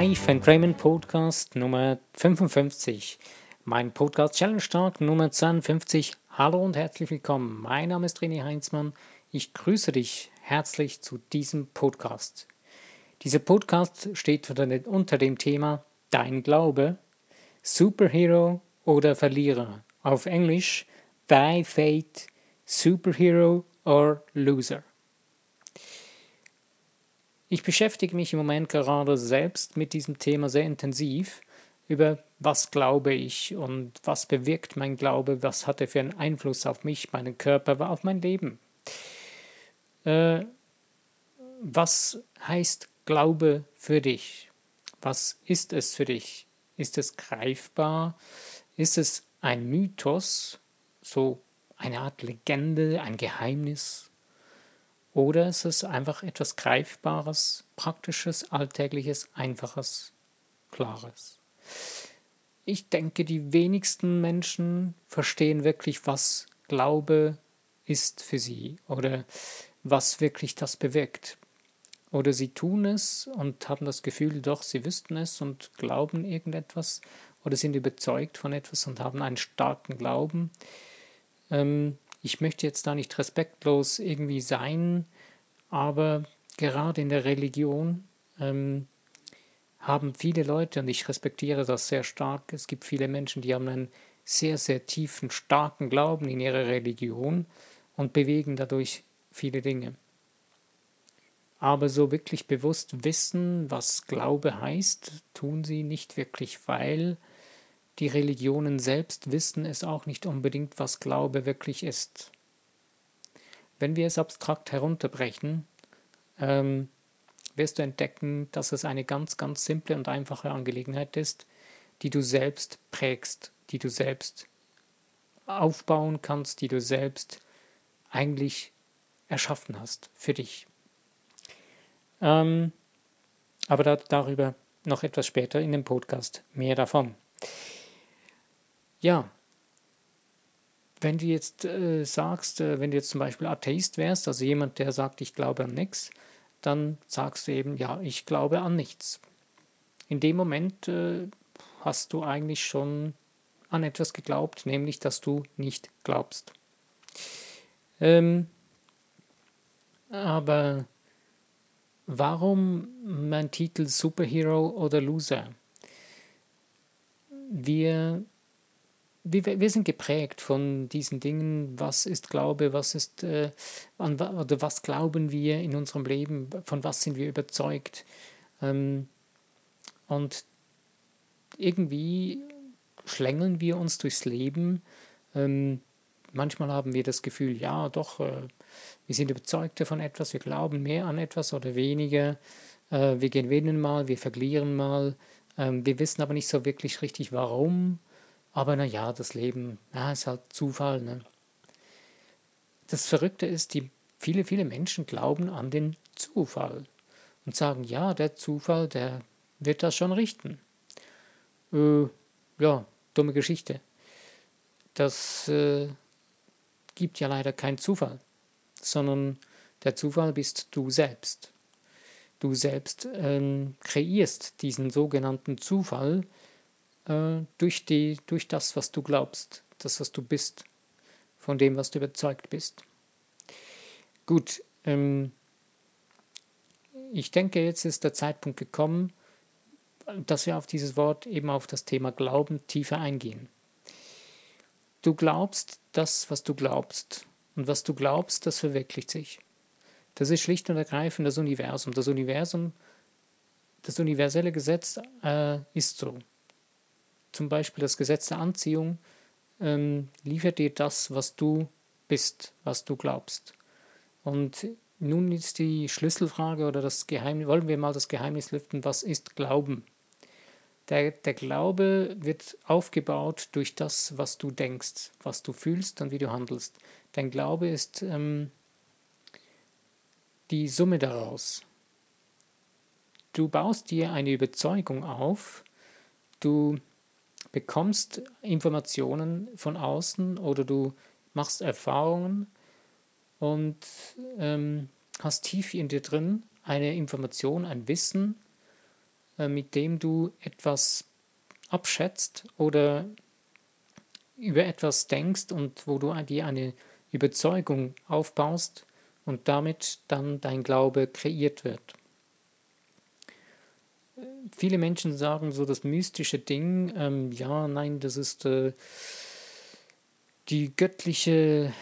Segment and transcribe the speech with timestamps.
[0.00, 3.18] And Raymond Podcast Nummer 55.
[3.66, 6.14] Mein Podcast Challenge Tag Nummer 52.
[6.30, 7.60] Hallo und herzlich willkommen.
[7.60, 8.94] Mein Name ist René Heinzmann.
[9.30, 12.48] Ich grüße dich herzlich zu diesem Podcast.
[13.20, 14.48] Dieser Podcast steht
[14.86, 16.96] unter dem Thema Dein Glaube,
[17.62, 19.84] Superhero oder Verlierer.
[20.02, 20.86] Auf Englisch
[21.28, 22.26] Thy Fate,
[22.64, 24.82] Superhero or Loser.
[27.52, 31.40] Ich beschäftige mich im Moment gerade selbst mit diesem Thema sehr intensiv,
[31.88, 36.64] über was glaube ich und was bewirkt mein Glaube, was hat er für einen Einfluss
[36.64, 38.60] auf mich, meinen Körper, auf mein Leben.
[40.04, 40.44] Äh,
[41.60, 44.48] was heißt Glaube für dich?
[45.02, 46.46] Was ist es für dich?
[46.76, 48.16] Ist es greifbar?
[48.76, 50.60] Ist es ein Mythos,
[51.02, 51.42] so
[51.76, 54.09] eine Art Legende, ein Geheimnis?
[55.12, 60.12] Oder ist es einfach etwas Greifbares, Praktisches, Alltägliches, Einfaches,
[60.70, 61.38] Klares?
[62.64, 67.36] Ich denke, die wenigsten Menschen verstehen wirklich, was Glaube
[67.86, 69.24] ist für sie oder
[69.82, 71.36] was wirklich das bewirkt.
[72.12, 77.00] Oder sie tun es und haben das Gefühl, doch, sie wüssten es und glauben irgendetwas
[77.44, 80.50] oder sind überzeugt von etwas und haben einen starken Glauben.
[81.50, 85.06] Ähm, ich möchte jetzt da nicht respektlos irgendwie sein,
[85.70, 86.24] aber
[86.56, 88.04] gerade in der Religion
[88.38, 88.86] ähm,
[89.78, 93.68] haben viele Leute, und ich respektiere das sehr stark, es gibt viele Menschen, die haben
[93.68, 93.88] einen
[94.24, 97.46] sehr, sehr tiefen, starken Glauben in ihre Religion
[97.96, 99.94] und bewegen dadurch viele Dinge.
[101.58, 107.16] Aber so wirklich bewusst wissen, was Glaube heißt, tun sie nicht wirklich, weil
[108.00, 112.32] die Religionen selbst wissen es auch nicht unbedingt, was Glaube wirklich ist.
[113.78, 115.66] Wenn wir es abstrakt herunterbrechen,
[116.38, 116.88] ähm,
[117.56, 121.46] wirst du entdecken, dass es eine ganz, ganz simple und einfache Angelegenheit ist,
[122.00, 124.46] die du selbst prägst, die du selbst
[125.44, 127.40] aufbauen kannst, die du selbst
[128.08, 128.72] eigentlich
[129.28, 130.66] erschaffen hast für dich.
[132.22, 132.72] Ähm,
[133.68, 137.14] aber da, darüber noch etwas später in dem Podcast mehr davon.
[139.00, 139.30] Ja,
[141.00, 144.78] wenn du jetzt äh, sagst, äh, wenn du jetzt zum Beispiel Atheist wärst, also jemand,
[144.78, 146.10] der sagt, ich glaube an nichts,
[146.60, 149.20] dann sagst du eben, ja, ich glaube an nichts.
[150.08, 151.28] In dem Moment äh,
[151.80, 153.14] hast du eigentlich schon
[153.70, 156.52] an etwas geglaubt, nämlich dass du nicht glaubst.
[158.00, 158.48] Ähm,
[160.10, 160.84] aber
[162.06, 165.48] warum mein Titel Superhero oder Loser?
[167.50, 168.24] Wir
[169.24, 173.50] wir, wir sind geprägt von diesen Dingen, was ist Glaube, was ist, äh,
[173.98, 178.04] an, oder was glauben wir in unserem Leben, von was sind wir überzeugt.
[178.62, 179.08] Ähm,
[180.06, 180.44] und
[181.58, 182.38] irgendwie
[183.04, 184.82] schlängeln wir uns durchs Leben.
[185.34, 185.80] Ähm,
[186.32, 188.48] manchmal haben wir das Gefühl, ja, doch, äh,
[189.06, 192.38] wir sind überzeugt von etwas, wir glauben mehr an etwas oder weniger.
[192.90, 195.16] Äh, wir gewinnen mal, wir verlieren mal.
[195.58, 197.98] Ähm, wir wissen aber nicht so wirklich richtig, warum.
[198.52, 201.00] Aber naja, das Leben, ja, ist halt Zufall.
[201.00, 201.20] Ne?
[202.88, 206.84] Das Verrückte ist, die viele, viele Menschen glauben an den Zufall
[207.46, 209.20] und sagen, ja, der Zufall, der
[209.60, 210.60] wird das schon richten.
[211.72, 212.06] Äh,
[212.58, 212.84] ja,
[213.14, 213.80] dumme Geschichte.
[214.94, 215.88] Das äh,
[216.94, 218.18] gibt ja leider keinen Zufall,
[218.80, 219.38] sondern
[219.84, 221.52] der Zufall bist du selbst.
[222.40, 226.22] Du selbst ähm, kreierst diesen sogenannten Zufall,
[227.10, 230.64] äh, durch, die, durch das, was du glaubst, das, was du bist,
[231.38, 232.82] von dem, was du überzeugt bist.
[234.26, 235.32] Gut, ähm,
[237.12, 239.12] ich denke, jetzt ist der Zeitpunkt gekommen,
[240.26, 243.48] dass wir auf dieses Wort eben auf das Thema Glauben tiefer eingehen.
[245.02, 247.26] Du glaubst das, was du glaubst.
[247.56, 249.40] Und was du glaubst, das verwirklicht sich.
[250.14, 251.92] Das ist schlicht und ergreifend das Universum.
[251.92, 252.72] Das Universum,
[253.82, 256.18] das universelle Gesetz äh, ist so
[257.32, 258.98] zum Beispiel das Gesetz der Anziehung,
[259.60, 261.68] ähm, liefert dir das, was du
[262.08, 263.52] bist, was du glaubst.
[264.24, 264.66] Und
[264.98, 269.36] nun ist die Schlüsselfrage oder das Geheimnis, wollen wir mal das Geheimnis lüften, was ist
[269.36, 269.84] Glauben?
[270.88, 276.18] Der, der Glaube wird aufgebaut durch das, was du denkst, was du fühlst und wie
[276.18, 276.78] du handelst.
[277.12, 278.50] Dein Glaube ist ähm,
[280.50, 281.62] die Summe daraus.
[283.32, 285.62] Du baust dir eine Überzeugung auf,
[286.40, 286.78] du
[287.52, 290.94] bekommst Informationen von außen oder du
[291.34, 292.46] machst Erfahrungen
[293.38, 293.78] und
[294.38, 294.88] ähm,
[295.20, 298.36] hast tief in dir drin eine Information, ein Wissen,
[299.38, 301.04] äh, mit dem du etwas
[301.68, 303.06] abschätzt oder
[304.36, 306.74] über etwas denkst und wo du dir eine
[307.12, 308.86] Überzeugung aufbaust
[309.24, 311.94] und damit dann dein Glaube kreiert wird.
[314.56, 318.72] Viele Menschen sagen so das mystische Ding, ähm, ja, nein, das ist äh,
[320.48, 321.72] die göttliche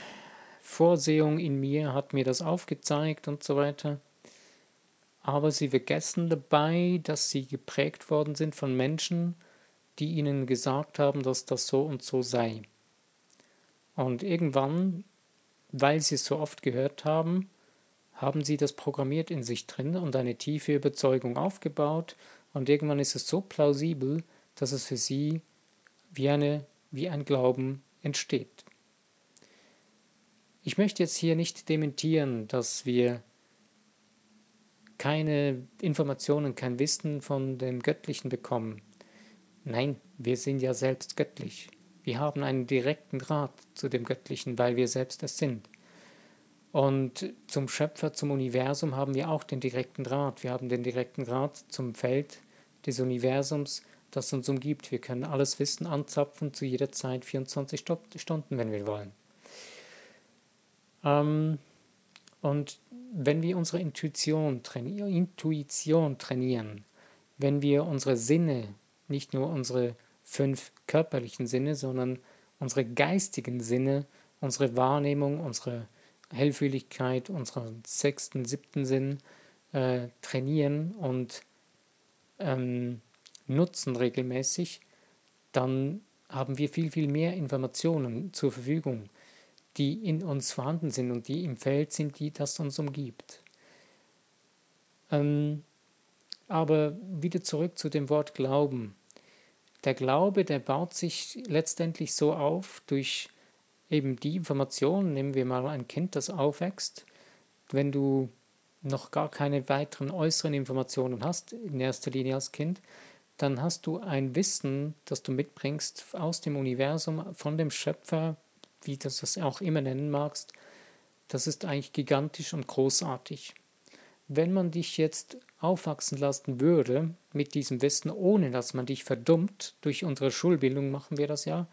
[0.60, 4.00] Vorsehung in mir hat mir das aufgezeigt und so weiter.
[5.22, 9.34] Aber sie vergessen dabei, dass sie geprägt worden sind von Menschen,
[9.98, 12.62] die ihnen gesagt haben, dass das so und so sei.
[13.96, 15.04] Und irgendwann,
[15.72, 17.50] weil sie es so oft gehört haben,
[18.18, 22.16] haben sie das programmiert in sich drin und eine tiefe Überzeugung aufgebaut
[22.52, 24.24] und irgendwann ist es so plausibel,
[24.56, 25.40] dass es für sie
[26.10, 28.64] wie, eine, wie ein Glauben entsteht.
[30.64, 33.22] Ich möchte jetzt hier nicht dementieren, dass wir
[34.98, 38.82] keine Informationen, kein Wissen von dem Göttlichen bekommen.
[39.64, 41.68] Nein, wir sind ja selbst göttlich.
[42.02, 45.68] Wir haben einen direkten Draht zu dem Göttlichen, weil wir selbst es sind.
[46.72, 50.42] Und zum Schöpfer, zum Universum haben wir auch den direkten Draht.
[50.42, 52.40] Wir haben den direkten Draht zum Feld
[52.86, 54.90] des Universums, das uns umgibt.
[54.92, 57.80] Wir können alles Wissen anzapfen zu jeder Zeit, 24
[58.16, 59.12] Stunden, wenn wir wollen.
[61.04, 61.58] Ähm,
[62.42, 62.78] und
[63.12, 66.84] wenn wir unsere Intuition, traini Intuition trainieren,
[67.38, 68.74] wenn wir unsere Sinne,
[69.08, 72.18] nicht nur unsere fünf körperlichen Sinne, sondern
[72.60, 74.04] unsere geistigen Sinne,
[74.40, 75.86] unsere Wahrnehmung, unsere
[76.32, 79.18] Hellfühligkeit, unseren sechsten, siebten Sinn
[79.72, 81.42] äh, trainieren und
[82.38, 83.00] ähm,
[83.46, 84.80] nutzen regelmäßig,
[85.52, 89.08] dann haben wir viel, viel mehr Informationen zur Verfügung
[89.78, 93.42] die in uns vorhanden sind und die im Feld sind, die das uns umgibt.
[95.10, 95.62] Ähm,
[96.48, 98.96] aber wieder zurück zu dem Wort Glauben.
[99.84, 103.28] Der Glaube, der baut sich letztendlich so auf durch
[103.90, 105.14] eben die Informationen.
[105.14, 107.04] Nehmen wir mal ein Kind, das aufwächst.
[107.70, 108.28] Wenn du
[108.82, 112.80] noch gar keine weiteren äußeren Informationen hast, in erster Linie als Kind,
[113.36, 118.36] dann hast du ein Wissen, das du mitbringst aus dem Universum, von dem Schöpfer,
[118.82, 120.52] wie du das auch immer nennen magst,
[121.28, 123.54] das ist eigentlich gigantisch und großartig.
[124.28, 129.74] Wenn man dich jetzt aufwachsen lassen würde mit diesem Wissen, ohne dass man dich verdummt,
[129.80, 131.66] durch unsere Schulbildung machen wir das ja,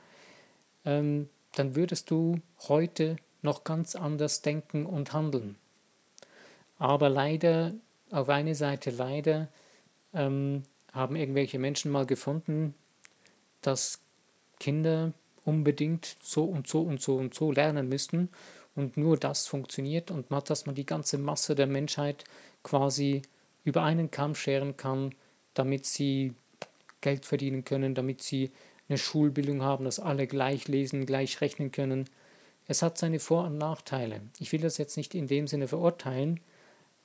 [0.86, 5.56] ähm, dann würdest du heute noch ganz anders denken und handeln.
[6.78, 7.74] Aber leider,
[8.12, 9.48] auf eine Seite leider,
[10.14, 12.74] ähm, haben irgendwelche Menschen mal gefunden,
[13.62, 14.00] dass
[14.60, 15.14] Kinder
[15.44, 18.30] unbedingt so und so und so und so lernen müssten
[18.76, 22.24] und nur das funktioniert und dass man die ganze Masse der Menschheit
[22.64, 23.22] quasi
[23.64, 25.14] über einen Kamm scheren kann,
[25.54, 26.34] damit sie
[27.02, 28.52] Geld verdienen können, damit sie
[28.88, 32.10] eine Schulbildung haben, dass alle gleich lesen, gleich rechnen können.
[32.68, 34.22] Es hat seine Vor- und Nachteile.
[34.40, 36.40] Ich will das jetzt nicht in dem Sinne verurteilen,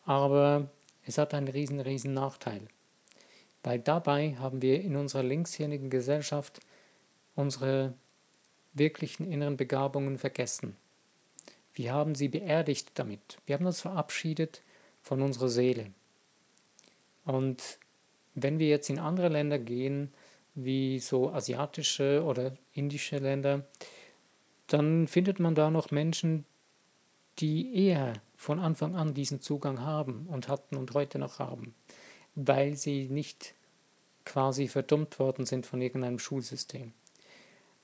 [0.05, 0.71] aber
[1.07, 2.63] es hat einen riesen, riesen Nachteil.
[3.63, 6.61] Weil dabei haben wir in unserer linkshirnigen Gesellschaft
[7.35, 7.95] unsere
[8.73, 10.77] wirklichen inneren Begabungen vergessen.
[11.75, 13.39] Wir haben sie beerdigt damit.
[13.47, 14.63] Wir haben uns verabschiedet
[15.03, 15.87] von unserer Seele.
[17.25, 17.79] Und
[18.35, 20.13] wenn wir jetzt in andere Länder gehen,
[20.65, 23.67] wie so asiatische oder indische Länder,
[24.67, 26.45] dann findet man da noch Menschen,
[27.39, 31.75] die eher von Anfang an diesen Zugang haben und hatten und heute noch haben,
[32.35, 33.55] weil sie nicht
[34.25, 36.93] quasi verdummt worden sind von irgendeinem Schulsystem.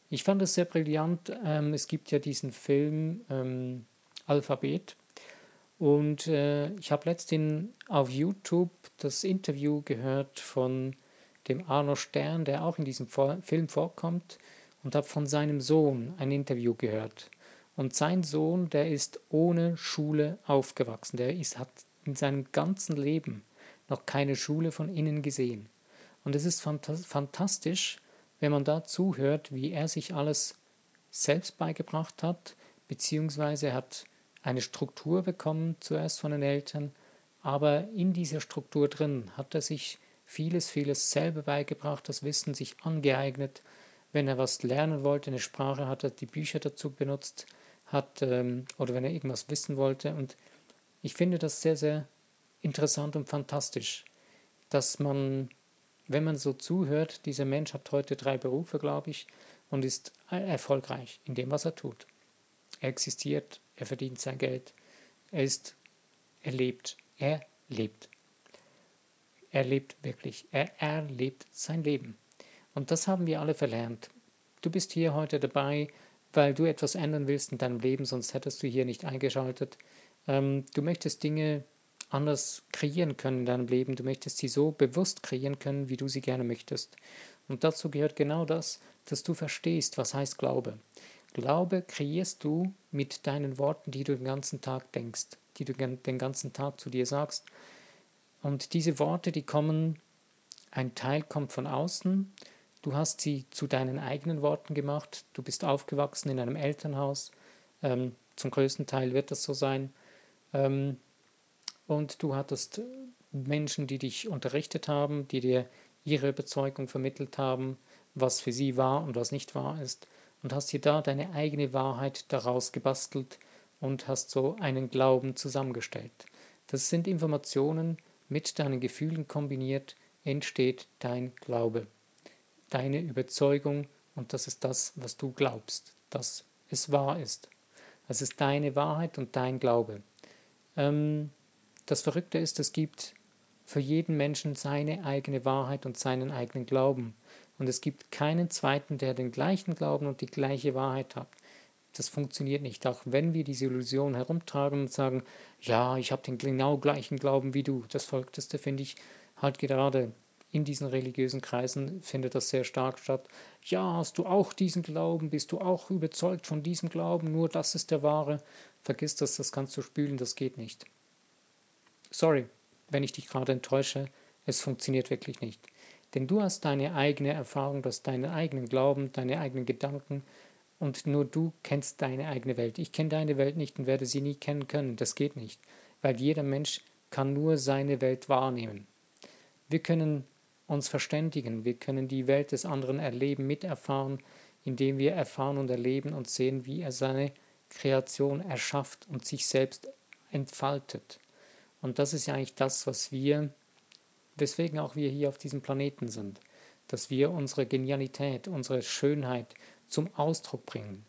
[0.09, 1.33] Ich fand es sehr brillant.
[1.45, 3.87] Ähm, es gibt ja diesen Film ähm,
[4.26, 4.97] Alphabet.
[5.78, 10.97] Und äh, ich habe letztens auf YouTube das Interview gehört von
[11.48, 14.38] dem Arno Stern, der auch in diesem Film vorkommt,
[14.82, 17.30] und habe von seinem Sohn ein Interview gehört.
[17.76, 21.16] Und sein Sohn, der ist ohne Schule aufgewachsen.
[21.16, 21.68] Der ist, hat
[22.04, 23.42] in seinem ganzen Leben
[23.88, 25.68] noch keine Schule von innen gesehen.
[26.24, 27.98] Und es ist fantastisch,
[28.40, 30.56] wenn man da zuhört, wie er sich alles
[31.10, 32.56] selbst beigebracht hat,
[32.88, 34.04] beziehungsweise hat
[34.42, 36.92] eine Struktur bekommen, zuerst von den Eltern,
[37.42, 42.76] aber in dieser Struktur drin hat er sich vieles, vieles selber beigebracht, das Wissen sich
[42.83, 43.62] angeeignet.
[44.12, 47.47] Wenn er was lernen wollte, eine Sprache, hat er die Bücher dazu benutzt,
[47.87, 50.14] hat, ähm, oder wenn er irgendwas wissen wollte.
[50.14, 50.37] Und
[51.02, 52.06] ich finde das sehr, sehr
[52.61, 54.04] interessant und fantastisch,
[54.68, 55.49] dass man
[56.09, 59.26] wenn man so zuhört, dieser Mensch hat heute drei Berufe, glaube ich,
[59.71, 62.06] und ist erfolgreich in dem, was er tut.
[62.80, 64.73] Er existiert, er verdient sein Geld,
[65.33, 65.75] er ist,
[66.42, 68.09] er lebt, er lebt.
[69.56, 70.46] Er lebt wirklich.
[70.52, 72.18] Er erlebt sein Leben.
[72.75, 74.10] Und das haben wir alle verlernt.
[74.60, 75.88] Du bist hier heute dabei,
[76.34, 79.78] weil du etwas ändern willst in deinem Leben, sonst hättest du hier nicht eingeschaltet.
[80.28, 81.64] Ähm, du möchtest Dinge
[82.10, 83.96] anders kreieren können in deinem Leben.
[83.96, 86.94] Du möchtest sie so bewusst kreieren können, wie du sie gerne möchtest.
[87.48, 90.78] Und dazu gehört genau das, dass du verstehst, was heißt Glaube.
[91.32, 96.18] Glaube kreierst du mit deinen Worten, die du den ganzen Tag denkst, die du den
[96.18, 97.46] ganzen Tag zu dir sagst.
[98.46, 99.98] Und diese Worte, die kommen,
[100.70, 102.32] ein Teil kommt von außen,
[102.80, 107.32] du hast sie zu deinen eigenen Worten gemacht, du bist aufgewachsen in einem Elternhaus,
[107.82, 109.92] ähm, zum größten Teil wird das so sein,
[110.52, 110.96] ähm,
[111.88, 112.82] und du hattest
[113.32, 115.66] Menschen, die dich unterrichtet haben, die dir
[116.04, 117.76] ihre Überzeugung vermittelt haben,
[118.14, 120.06] was für sie wahr und was nicht wahr ist,
[120.44, 123.40] und hast dir da deine eigene Wahrheit daraus gebastelt
[123.80, 126.26] und hast so einen Glauben zusammengestellt.
[126.68, 127.98] Das sind Informationen,
[128.28, 131.87] mit deinen Gefühlen kombiniert entsteht dein Glaube,
[132.71, 137.49] deine Überzeugung und das ist das, was du glaubst, dass es wahr ist.
[138.09, 140.02] Das ist deine Wahrheit und dein Glaube.
[140.76, 141.30] Ähm,
[141.87, 143.14] das Verrückte ist, es gibt
[143.64, 147.14] für jeden Menschen seine eigene Wahrheit und seinen eigenen Glauben.
[147.59, 151.28] Und es gibt keinen zweiten, der den gleichen Glauben und die gleiche Wahrheit hat.
[151.98, 152.86] Das funktioniert nicht.
[152.86, 155.22] Auch wenn wir diese Illusion herumtragen und sagen,
[155.60, 157.84] ja, ich habe den genau gleichen Glauben wie du.
[157.90, 158.96] Das Verrückteste finde ich
[159.36, 160.12] halt gerade
[160.52, 163.26] in diesen religiösen Kreisen findet das sehr stark statt.
[163.64, 165.30] Ja, hast du auch diesen Glauben?
[165.30, 167.32] Bist du auch überzeugt von diesem Glauben?
[167.32, 168.42] Nur das ist der wahre.
[168.82, 170.86] Vergiss das, das kannst du spülen, das geht nicht.
[172.10, 172.46] Sorry,
[172.88, 174.06] wenn ich dich gerade enttäusche,
[174.46, 175.60] es funktioniert wirklich nicht.
[176.14, 180.22] Denn du hast deine eigene Erfahrung, du hast deinen eigenen Glauben, deine eigenen Gedanken
[180.78, 182.78] und nur du kennst deine eigene Welt.
[182.78, 184.97] Ich kenne deine Welt nicht und werde sie nie kennen können.
[184.97, 185.61] Das geht nicht,
[186.02, 188.87] weil jeder Mensch kann nur seine Welt wahrnehmen.
[189.68, 190.25] Wir können
[190.66, 194.18] uns verständigen, wir können die Welt des anderen erleben, miterfahren,
[194.64, 197.33] indem wir erfahren und erleben und sehen, wie er seine
[197.71, 199.88] Kreation erschafft und sich selbst
[200.30, 201.18] entfaltet.
[201.80, 203.50] Und das ist ja eigentlich das, was wir,
[204.37, 206.40] weswegen auch wir hier auf diesem Planeten sind,
[206.88, 209.54] dass wir unsere Genialität, unsere Schönheit
[209.88, 211.05] zum Ausdruck bringen.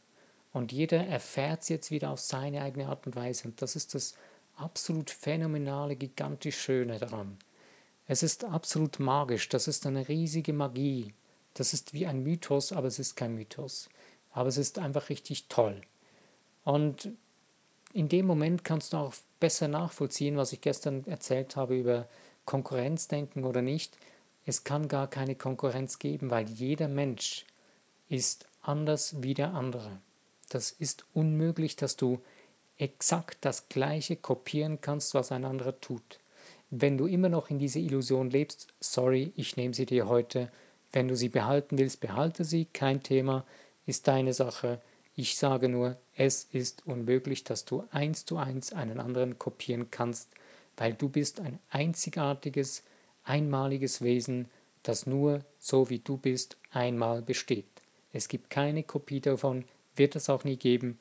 [0.53, 3.47] Und jeder erfährt es jetzt wieder auf seine eigene Art und Weise.
[3.47, 4.15] Und das ist das
[4.55, 7.37] absolut phänomenale, gigantisch Schöne daran.
[8.07, 11.13] Es ist absolut magisch, das ist eine riesige Magie.
[11.53, 13.89] Das ist wie ein Mythos, aber es ist kein Mythos.
[14.31, 15.81] Aber es ist einfach richtig toll.
[16.63, 17.09] Und
[17.93, 22.07] in dem Moment kannst du auch besser nachvollziehen, was ich gestern erzählt habe über
[22.45, 23.97] Konkurrenzdenken oder nicht.
[24.45, 27.45] Es kann gar keine Konkurrenz geben, weil jeder Mensch
[28.09, 29.99] ist anders wie der andere.
[30.49, 32.19] Das ist unmöglich, dass du
[32.77, 36.19] exakt das Gleiche kopieren kannst, was ein anderer tut.
[36.69, 40.51] Wenn du immer noch in dieser Illusion lebst, sorry, ich nehme sie dir heute.
[40.91, 43.45] Wenn du sie behalten willst, behalte sie, kein Thema,
[43.85, 44.81] ist deine Sache.
[45.15, 50.29] Ich sage nur, es ist unmöglich, dass du eins zu eins einen anderen kopieren kannst,
[50.75, 52.83] weil du bist ein einzigartiges,
[53.23, 54.49] einmaliges Wesen,
[54.83, 57.65] das nur so wie du bist einmal besteht.
[58.13, 60.99] Es gibt keine Kopie davon, wird es auch nie geben.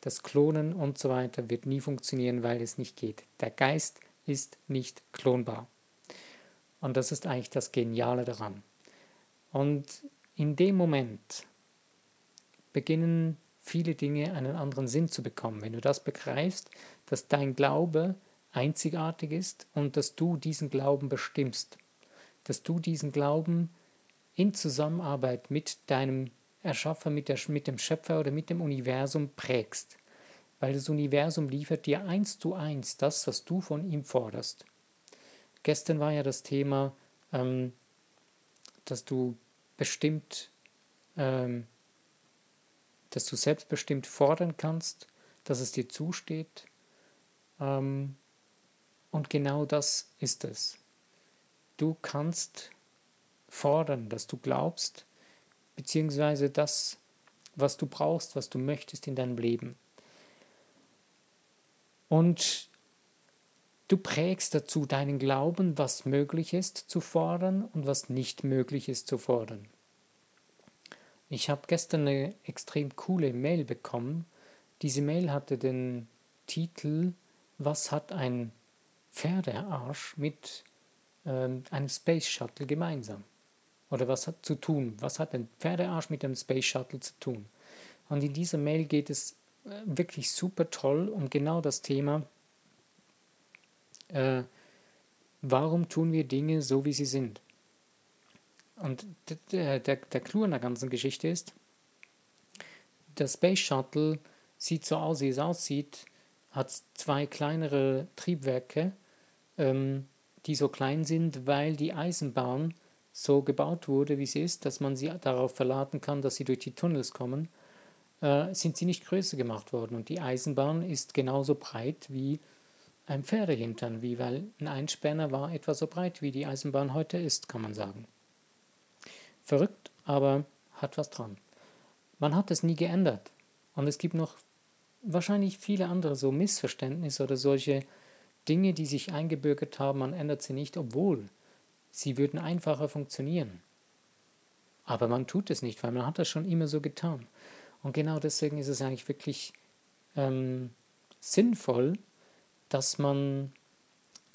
[0.00, 3.24] Das Klonen und so weiter wird nie funktionieren, weil es nicht geht.
[3.40, 5.66] Der Geist ist nicht klonbar.
[6.80, 8.62] Und das ist eigentlich das Geniale daran.
[9.52, 10.04] Und
[10.36, 11.46] in dem Moment
[12.72, 15.62] beginnen viele Dinge einen anderen Sinn zu bekommen.
[15.62, 16.70] Wenn du das begreifst,
[17.06, 18.14] dass dein Glaube
[18.52, 21.78] einzigartig ist und dass du diesen Glauben bestimmst,
[22.44, 23.70] dass du diesen Glauben
[24.34, 26.30] in Zusammenarbeit mit deinem
[26.66, 29.96] Erschaffer, mit, der, mit dem Schöpfer oder mit dem Universum prägst.
[30.60, 34.64] Weil das Universum liefert dir eins zu eins das, was du von ihm forderst.
[35.62, 36.94] Gestern war ja das Thema,
[37.32, 37.72] ähm,
[38.84, 39.36] dass du
[39.76, 40.50] bestimmt
[41.16, 41.66] ähm,
[43.16, 45.06] dass du selbstbestimmt fordern kannst,
[45.44, 46.66] dass es dir zusteht.
[47.58, 48.16] Ähm,
[49.10, 50.76] und genau das ist es.
[51.78, 52.70] Du kannst
[53.48, 55.05] fordern, dass du glaubst,
[55.76, 56.96] beziehungsweise das,
[57.54, 59.76] was du brauchst, was du möchtest in deinem Leben.
[62.08, 62.68] Und
[63.88, 69.08] du prägst dazu deinen Glauben, was möglich ist zu fordern und was nicht möglich ist
[69.08, 69.66] zu fordern.
[71.28, 74.26] Ich habe gestern eine extrem coole Mail bekommen.
[74.82, 76.08] Diese Mail hatte den
[76.46, 77.14] Titel
[77.58, 78.52] Was hat ein
[79.12, 80.62] Pferdearsch mit
[81.24, 83.24] ähm, einem Space Shuttle gemeinsam?
[83.90, 84.96] Oder was hat zu tun?
[85.00, 87.46] Was hat ein Pferdearsch mit einem Space Shuttle zu tun?
[88.08, 92.22] Und in dieser Mail geht es äh, wirklich super toll um genau das Thema,
[94.08, 94.42] äh,
[95.42, 97.40] warum tun wir Dinge so, wie sie sind?
[98.76, 99.06] Und
[99.50, 101.54] der, der, der Clou an der ganzen Geschichte ist,
[103.18, 104.18] der Space Shuttle
[104.58, 106.04] sieht so aus, wie es aussieht,
[106.50, 108.92] hat zwei kleinere Triebwerke,
[109.58, 110.06] ähm,
[110.44, 112.74] die so klein sind, weil die Eisenbahn
[113.18, 116.58] so gebaut wurde, wie sie ist, dass man sie darauf verladen kann, dass sie durch
[116.58, 117.48] die Tunnels kommen,
[118.20, 119.96] äh, sind sie nicht größer gemacht worden.
[119.96, 122.40] Und die Eisenbahn ist genauso breit wie
[123.06, 127.48] ein Pferdehintern, wie weil ein Einspänner war etwa so breit, wie die Eisenbahn heute ist,
[127.48, 128.06] kann man sagen.
[129.44, 131.38] Verrückt, aber hat was dran.
[132.18, 133.30] Man hat es nie geändert.
[133.74, 134.34] Und es gibt noch
[135.00, 137.80] wahrscheinlich viele andere so Missverständnisse oder solche
[138.46, 141.30] Dinge, die sich eingebürgert haben, man ändert sie nicht, obwohl
[141.96, 143.62] sie würden einfacher funktionieren.
[144.84, 147.26] Aber man tut es nicht, weil man hat das schon immer so getan.
[147.82, 149.54] Und genau deswegen ist es eigentlich wirklich
[150.14, 150.70] ähm,
[151.20, 151.98] sinnvoll,
[152.68, 153.50] dass man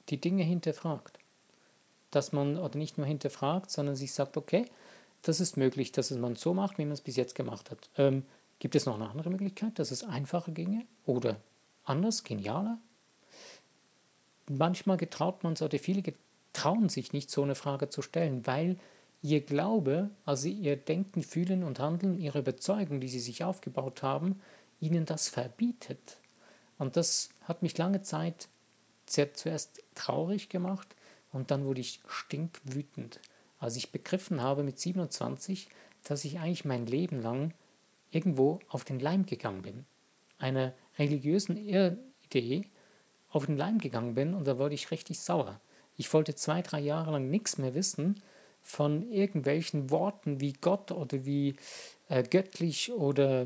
[0.09, 1.19] die Dinge hinterfragt.
[2.09, 4.65] Dass man, oder nicht nur hinterfragt, sondern sich sagt, okay,
[5.21, 7.89] das ist möglich, dass es man so macht, wie man es bis jetzt gemacht hat.
[7.95, 8.25] Ähm,
[8.57, 11.37] gibt es noch eine andere Möglichkeit, dass es einfacher ginge oder
[11.83, 12.79] anders, genialer?
[14.49, 16.01] Manchmal getraut man es, oder viele
[16.53, 18.77] trauen sich nicht, so eine Frage zu stellen, weil
[19.21, 24.41] ihr Glaube, also ihr Denken, Fühlen und Handeln, ihre Überzeugung, die sie sich aufgebaut haben,
[24.79, 26.17] ihnen das verbietet.
[26.77, 28.47] Und das hat mich lange Zeit
[29.05, 30.95] zuerst traurig gemacht
[31.31, 33.19] und dann wurde ich stinkwütend,
[33.59, 35.67] als ich begriffen habe mit 27,
[36.03, 37.53] dass ich eigentlich mein Leben lang
[38.09, 39.85] irgendwo auf den Leim gegangen bin.
[40.39, 42.65] Einer religiösen Idee
[43.29, 45.59] auf den Leim gegangen bin und da wurde ich richtig sauer.
[46.01, 48.23] Ich wollte zwei, drei Jahre lang nichts mehr wissen
[48.59, 51.57] von irgendwelchen Worten wie Gott oder wie
[52.09, 53.45] äh, göttlich oder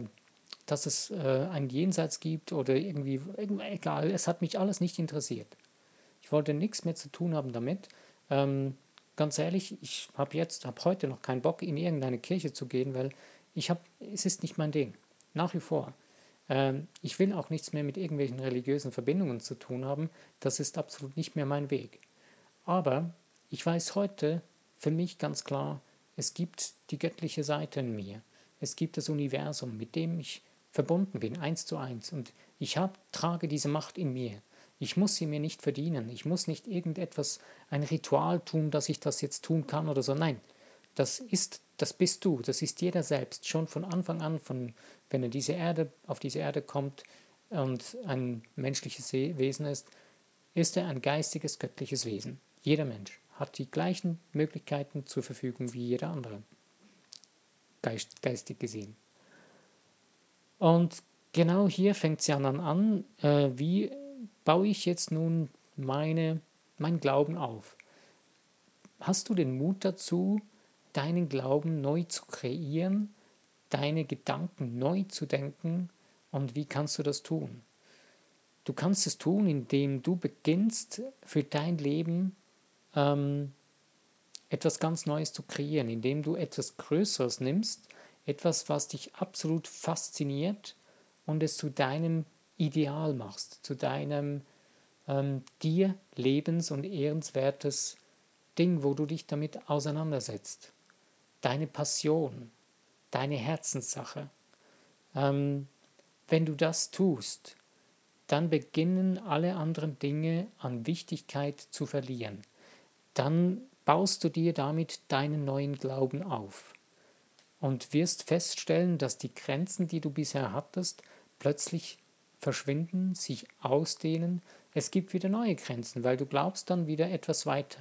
[0.66, 5.58] dass es äh, ein Jenseits gibt oder irgendwie, egal, es hat mich alles nicht interessiert.
[6.22, 7.90] Ich wollte nichts mehr zu tun haben damit.
[8.30, 8.78] Ähm,
[9.18, 12.94] ganz ehrlich, ich habe jetzt, habe heute noch keinen Bock, in irgendeine Kirche zu gehen,
[12.94, 13.10] weil
[13.54, 13.82] ich habe,
[14.14, 14.94] es ist nicht mein Ding.
[15.34, 15.92] Nach wie vor.
[16.48, 20.10] Ähm, ich will auch nichts mehr mit irgendwelchen religiösen Verbindungen zu tun haben.
[20.40, 22.00] Das ist absolut nicht mehr mein Weg.
[22.66, 23.14] Aber
[23.50, 24.42] ich weiß heute
[24.78, 25.82] für mich ganz klar,
[26.18, 28.22] es gibt die göttliche Seite in mir.
[28.60, 32.12] Es gibt das Universum, mit dem ich verbunden bin, eins zu eins.
[32.12, 34.42] Und ich hab, trage diese Macht in mir.
[34.80, 36.10] Ich muss sie mir nicht verdienen.
[36.10, 40.14] Ich muss nicht irgendetwas, ein Ritual tun, dass ich das jetzt tun kann oder so.
[40.16, 40.40] Nein,
[40.96, 42.42] das ist, das bist du.
[42.42, 43.48] Das ist jeder selbst.
[43.48, 44.74] Schon von Anfang an, von,
[45.10, 47.04] wenn er diese Erde, auf diese Erde kommt
[47.50, 49.88] und ein menschliches Wesen ist,
[50.56, 52.40] ist er ein geistiges, göttliches Wesen.
[52.66, 56.42] Jeder Mensch hat die gleichen Möglichkeiten zur Verfügung wie jeder andere,
[57.84, 58.96] geist, geistig gesehen.
[60.58, 63.92] Und genau hier fängt es ja dann an, äh, wie
[64.46, 66.42] baue ich jetzt nun meine,
[66.80, 67.78] mein Glauben auf?
[69.00, 70.42] Hast du den Mut dazu,
[70.92, 73.14] deinen Glauben neu zu kreieren,
[73.70, 75.92] deine Gedanken neu zu denken
[76.32, 77.62] und wie kannst du das tun?
[78.64, 82.36] Du kannst es tun, indem du beginnst für dein Leben
[82.96, 83.54] ähm,
[84.50, 87.90] etwas ganz Neues zu kreieren, indem du etwas Größeres nimmst
[88.26, 90.76] etwas, was dich absolut fasziniert
[91.26, 92.26] und es zu deinem
[92.58, 94.42] Ideal machst, zu deinem
[95.08, 97.98] ähm, dir lebens- und ehrenswertes
[98.58, 100.72] Ding, wo du dich damit auseinandersetzt.
[101.42, 102.52] Deine Passion,
[103.12, 104.30] deine Herzenssache.
[105.14, 105.68] Ähm,
[106.28, 107.56] wenn du das tust,
[108.28, 112.42] dann beginnen alle anderen Dinge an Wichtigkeit zu verlieren.
[113.16, 116.74] Dann baust du dir damit deinen neuen Glauben auf
[117.60, 121.02] und wirst feststellen, dass die Grenzen, die du bisher hattest,
[121.40, 121.98] plötzlich
[122.40, 124.42] verschwinden, sich ausdehnen.
[124.74, 127.80] Es gibt wieder neue Grenzen, weil du glaubst dann wieder etwas weiter.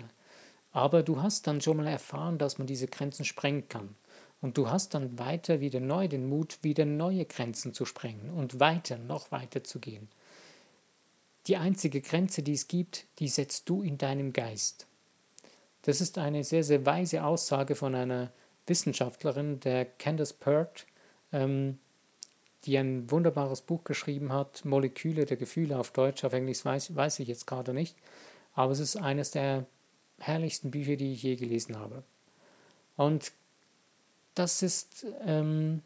[0.73, 3.95] Aber du hast dann schon mal erfahren, dass man diese Grenzen sprengen kann.
[4.41, 8.61] Und du hast dann weiter wieder neu den Mut, wieder neue Grenzen zu sprengen und
[8.61, 10.09] weiter, noch weiter zu gehen.
[11.47, 14.87] Die einzige Grenze, die es gibt, die setzt du in deinem Geist.
[15.85, 18.33] Das ist eine sehr, sehr weise Aussage von einer
[18.67, 20.87] Wissenschaftlerin, der Candace Pert,
[21.31, 21.79] ähm,
[22.65, 27.21] die ein wunderbares Buch geschrieben hat, Moleküle der Gefühle auf Deutsch, auf Englisch weiß, weiß
[27.21, 27.97] ich jetzt gerade nicht,
[28.55, 29.67] aber es ist eines der
[30.19, 32.03] herrlichsten Bücher, die ich je gelesen habe.
[32.97, 33.33] Und
[34.35, 35.83] das ist ähm,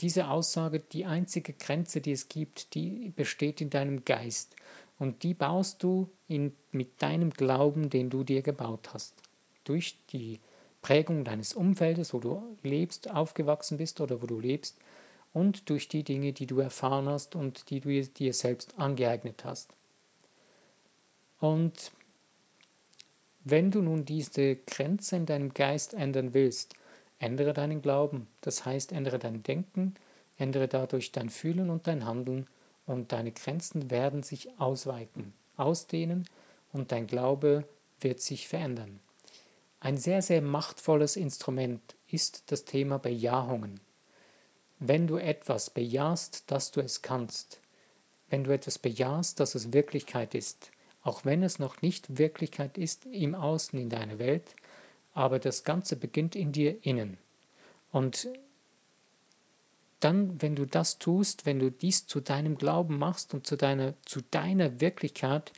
[0.00, 4.54] diese Aussage, die einzige Grenze, die es gibt, die besteht in deinem Geist.
[5.00, 9.23] Und die baust du in, mit deinem Glauben, den du dir gebaut hast.
[9.64, 10.40] Durch die
[10.82, 14.76] Prägung deines Umfeldes, wo du lebst, aufgewachsen bist oder wo du lebst
[15.32, 19.70] und durch die Dinge, die du erfahren hast und die du dir selbst angeeignet hast.
[21.40, 21.92] Und
[23.44, 26.74] Wenn du nun diese Grenze in deinem Geist ändern willst,
[27.18, 28.26] ändere deinen Glauben.
[28.40, 29.94] Das heißt, ändere dein Denken,
[30.38, 32.46] ändere dadurch dein Fühlen und dein Handeln
[32.86, 36.26] und deine Grenzen werden sich ausweiten, ausdehnen
[36.72, 37.64] und dein Glaube
[38.00, 39.00] wird sich verändern.
[39.84, 43.80] Ein sehr, sehr machtvolles Instrument ist das Thema Bejahungen.
[44.78, 47.60] Wenn du etwas bejahst, dass du es kannst,
[48.30, 50.70] wenn du etwas bejahst, dass es Wirklichkeit ist,
[51.02, 54.56] auch wenn es noch nicht Wirklichkeit ist im Außen in deiner Welt,
[55.12, 57.18] aber das Ganze beginnt in dir innen.
[57.92, 58.28] Und
[60.00, 63.92] dann, wenn du das tust, wenn du dies zu deinem Glauben machst und zu deiner,
[64.06, 65.52] zu deiner Wirklichkeit,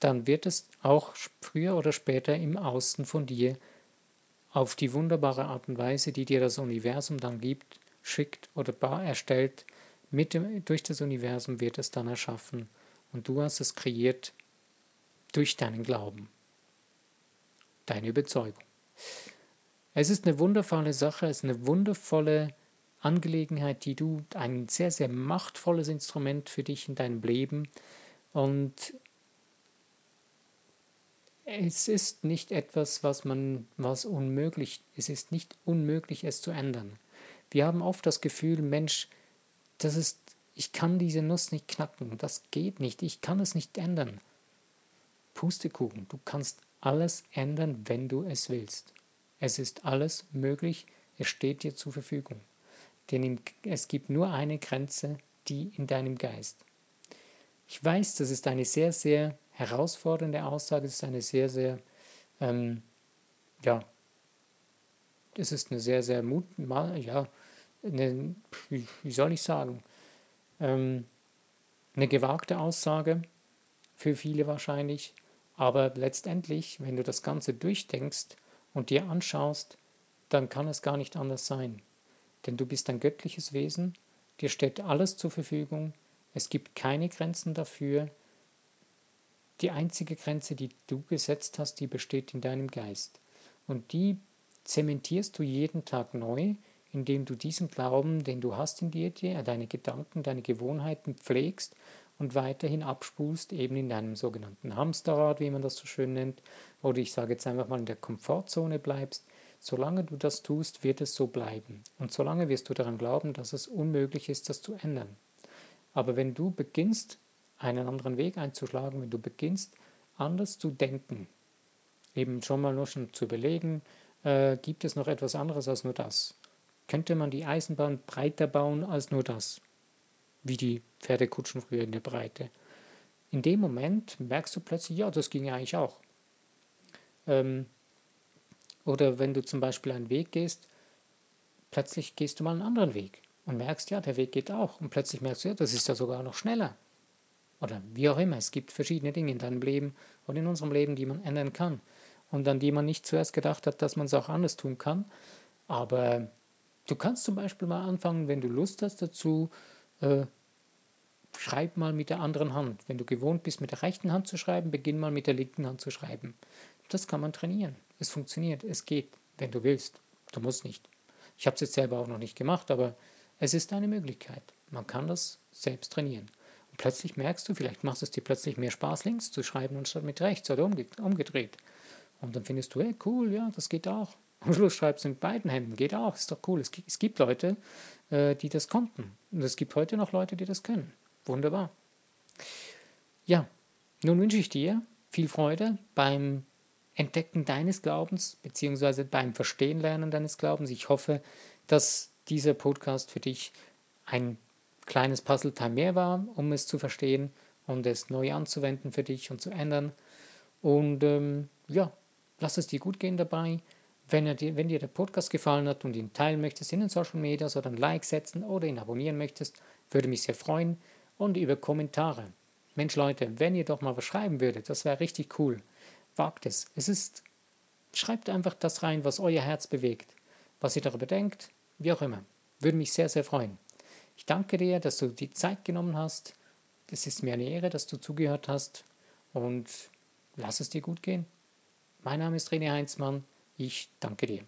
[0.00, 3.56] dann wird es auch früher oder später im Außen von dir
[4.50, 9.66] auf die wunderbare Art und Weise, die dir das Universum dann gibt, schickt oder erstellt,
[10.10, 12.68] mit dem, durch das Universum wird es dann erschaffen
[13.12, 14.32] und du hast es kreiert
[15.32, 16.28] durch deinen Glauben,
[17.86, 18.62] deine Überzeugung.
[19.94, 22.54] Es ist eine wundervolle Sache, es ist eine wundervolle
[23.00, 27.68] Angelegenheit, die du, ein sehr, sehr machtvolles Instrument für dich in deinem Leben.
[28.32, 28.94] Und
[31.48, 36.98] es ist nicht etwas, was man, was unmöglich, es ist nicht unmöglich, es zu ändern.
[37.50, 39.08] Wir haben oft das Gefühl, Mensch,
[39.78, 40.18] das ist,
[40.54, 44.20] ich kann diese Nuss nicht knacken, das geht nicht, ich kann es nicht ändern.
[45.34, 48.92] Pustekuchen, du kannst alles ändern, wenn du es willst.
[49.40, 52.40] Es ist alles möglich, es steht dir zur Verfügung
[53.10, 56.56] denn es gibt nur eine Grenze, die in deinem Geist.
[57.68, 61.78] Ich weiß, das ist eine sehr, sehr herausfordernde Aussage, es ist eine sehr, sehr,
[62.40, 62.82] ähm,
[63.64, 63.80] ja,
[65.36, 67.28] es ist eine sehr, sehr Mut, ja,
[67.82, 68.34] eine,
[68.70, 69.82] wie soll ich sagen,
[70.60, 71.06] ähm,
[71.94, 73.22] eine gewagte Aussage
[73.94, 75.14] für viele wahrscheinlich,
[75.56, 78.36] aber letztendlich, wenn du das Ganze durchdenkst
[78.74, 79.76] und dir anschaust,
[80.28, 81.82] dann kann es gar nicht anders sein
[82.46, 83.94] denn du bist ein göttliches Wesen,
[84.40, 85.92] dir steht alles zur Verfügung,
[86.34, 88.10] es gibt keine Grenzen dafür.
[89.60, 93.20] Die einzige Grenze, die du gesetzt hast, die besteht in deinem Geist.
[93.66, 94.18] Und die
[94.64, 96.54] zementierst du jeden Tag neu,
[96.92, 101.74] indem du diesen Glauben, den du hast in dir, deine Gedanken, deine Gewohnheiten pflegst
[102.18, 106.42] und weiterhin abspulst, eben in deinem sogenannten Hamsterrad, wie man das so schön nennt,
[106.82, 109.24] oder ich sage jetzt einfach mal in der Komfortzone bleibst,
[109.60, 111.82] Solange du das tust, wird es so bleiben.
[111.98, 115.16] Und solange wirst du daran glauben, dass es unmöglich ist, das zu ändern.
[115.94, 117.18] Aber wenn du beginnst,
[117.58, 119.74] einen anderen Weg einzuschlagen, wenn du beginnst,
[120.16, 121.28] anders zu denken,
[122.14, 123.82] eben schon mal nur schon zu überlegen,
[124.24, 126.34] äh, gibt es noch etwas anderes als nur das?
[126.86, 129.60] Könnte man die Eisenbahn breiter bauen als nur das?
[130.42, 132.50] Wie die Pferdekutschen früher in der Breite.
[133.30, 136.00] In dem Moment merkst du plötzlich, ja, das ging eigentlich auch.
[137.26, 137.66] Ähm,
[138.84, 140.66] oder wenn du zum Beispiel einen Weg gehst,
[141.70, 144.80] plötzlich gehst du mal einen anderen Weg und merkst, ja, der Weg geht auch.
[144.80, 146.74] Und plötzlich merkst du, ja, das ist ja sogar noch schneller.
[147.60, 149.94] Oder wie auch immer, es gibt verschiedene Dinge in deinem Leben
[150.26, 151.80] und in unserem Leben, die man ändern kann.
[152.30, 155.04] Und an die man nicht zuerst gedacht hat, dass man es auch anders tun kann.
[155.66, 156.30] Aber
[156.86, 159.50] du kannst zum Beispiel mal anfangen, wenn du Lust hast dazu,
[160.00, 160.26] äh,
[161.36, 162.82] schreib mal mit der anderen Hand.
[162.86, 165.66] Wenn du gewohnt bist, mit der rechten Hand zu schreiben, beginn mal mit der linken
[165.66, 166.34] Hand zu schreiben.
[166.88, 167.76] Das kann man trainieren.
[167.98, 170.00] Es funktioniert, es geht, wenn du willst.
[170.32, 170.88] Du musst nicht.
[171.38, 172.96] Ich habe es jetzt selber auch noch nicht gemacht, aber
[173.38, 174.42] es ist eine Möglichkeit.
[174.70, 176.30] Man kann das selbst trainieren.
[176.78, 180.04] Und plötzlich merkst du, vielleicht macht es dir plötzlich mehr Spaß, links zu schreiben anstatt
[180.04, 181.56] mit rechts oder umgedreht.
[182.20, 184.14] Und dann findest du, hey, cool, ja, das geht auch.
[184.40, 186.60] Am Schluss schreibst du mit beiden Händen, geht auch, ist doch cool.
[186.60, 187.56] Es, es gibt Leute,
[188.10, 189.16] äh, die das konnten.
[189.32, 190.92] Und es gibt heute noch Leute, die das können.
[191.24, 191.70] Wunderbar.
[193.26, 193.48] Ja,
[194.04, 196.44] nun wünsche ich dir viel Freude beim
[196.94, 200.70] Entdecken deines Glaubens, beziehungsweise beim Verstehen lernen deines Glaubens.
[200.70, 201.22] Ich hoffe,
[201.66, 203.52] dass dieser Podcast für dich
[204.04, 204.38] ein
[204.88, 207.30] kleines Puzzleteil mehr war, um es zu verstehen
[207.66, 209.92] und es neu anzuwenden für dich und zu ändern.
[210.62, 211.92] Und ähm, ja,
[212.40, 213.60] lass es dir gut gehen dabei.
[214.08, 217.20] Wenn, dir, wenn dir der Podcast gefallen hat und ihn teilen möchtest in den Social
[217.20, 220.78] Media oder ein Like setzen oder ihn abonnieren möchtest, würde mich sehr freuen.
[221.18, 222.24] Und über Kommentare.
[222.74, 225.60] Mensch Leute, wenn ihr doch mal was schreiben würdet, das wäre richtig cool.
[226.16, 226.70] Wagt es.
[226.74, 227.22] Es ist,
[227.92, 230.14] schreibt einfach das rein, was euer Herz bewegt,
[230.60, 232.24] was ihr darüber denkt, wie auch immer.
[232.60, 233.58] Würde mich sehr, sehr freuen.
[234.18, 236.34] Ich danke dir, dass du die Zeit genommen hast.
[236.90, 238.84] Es ist mir eine Ehre, dass du zugehört hast
[239.32, 239.70] und
[240.34, 241.24] lass es dir gut gehen.
[242.02, 243.24] Mein Name ist René Heinzmann.
[243.56, 244.44] Ich danke dir.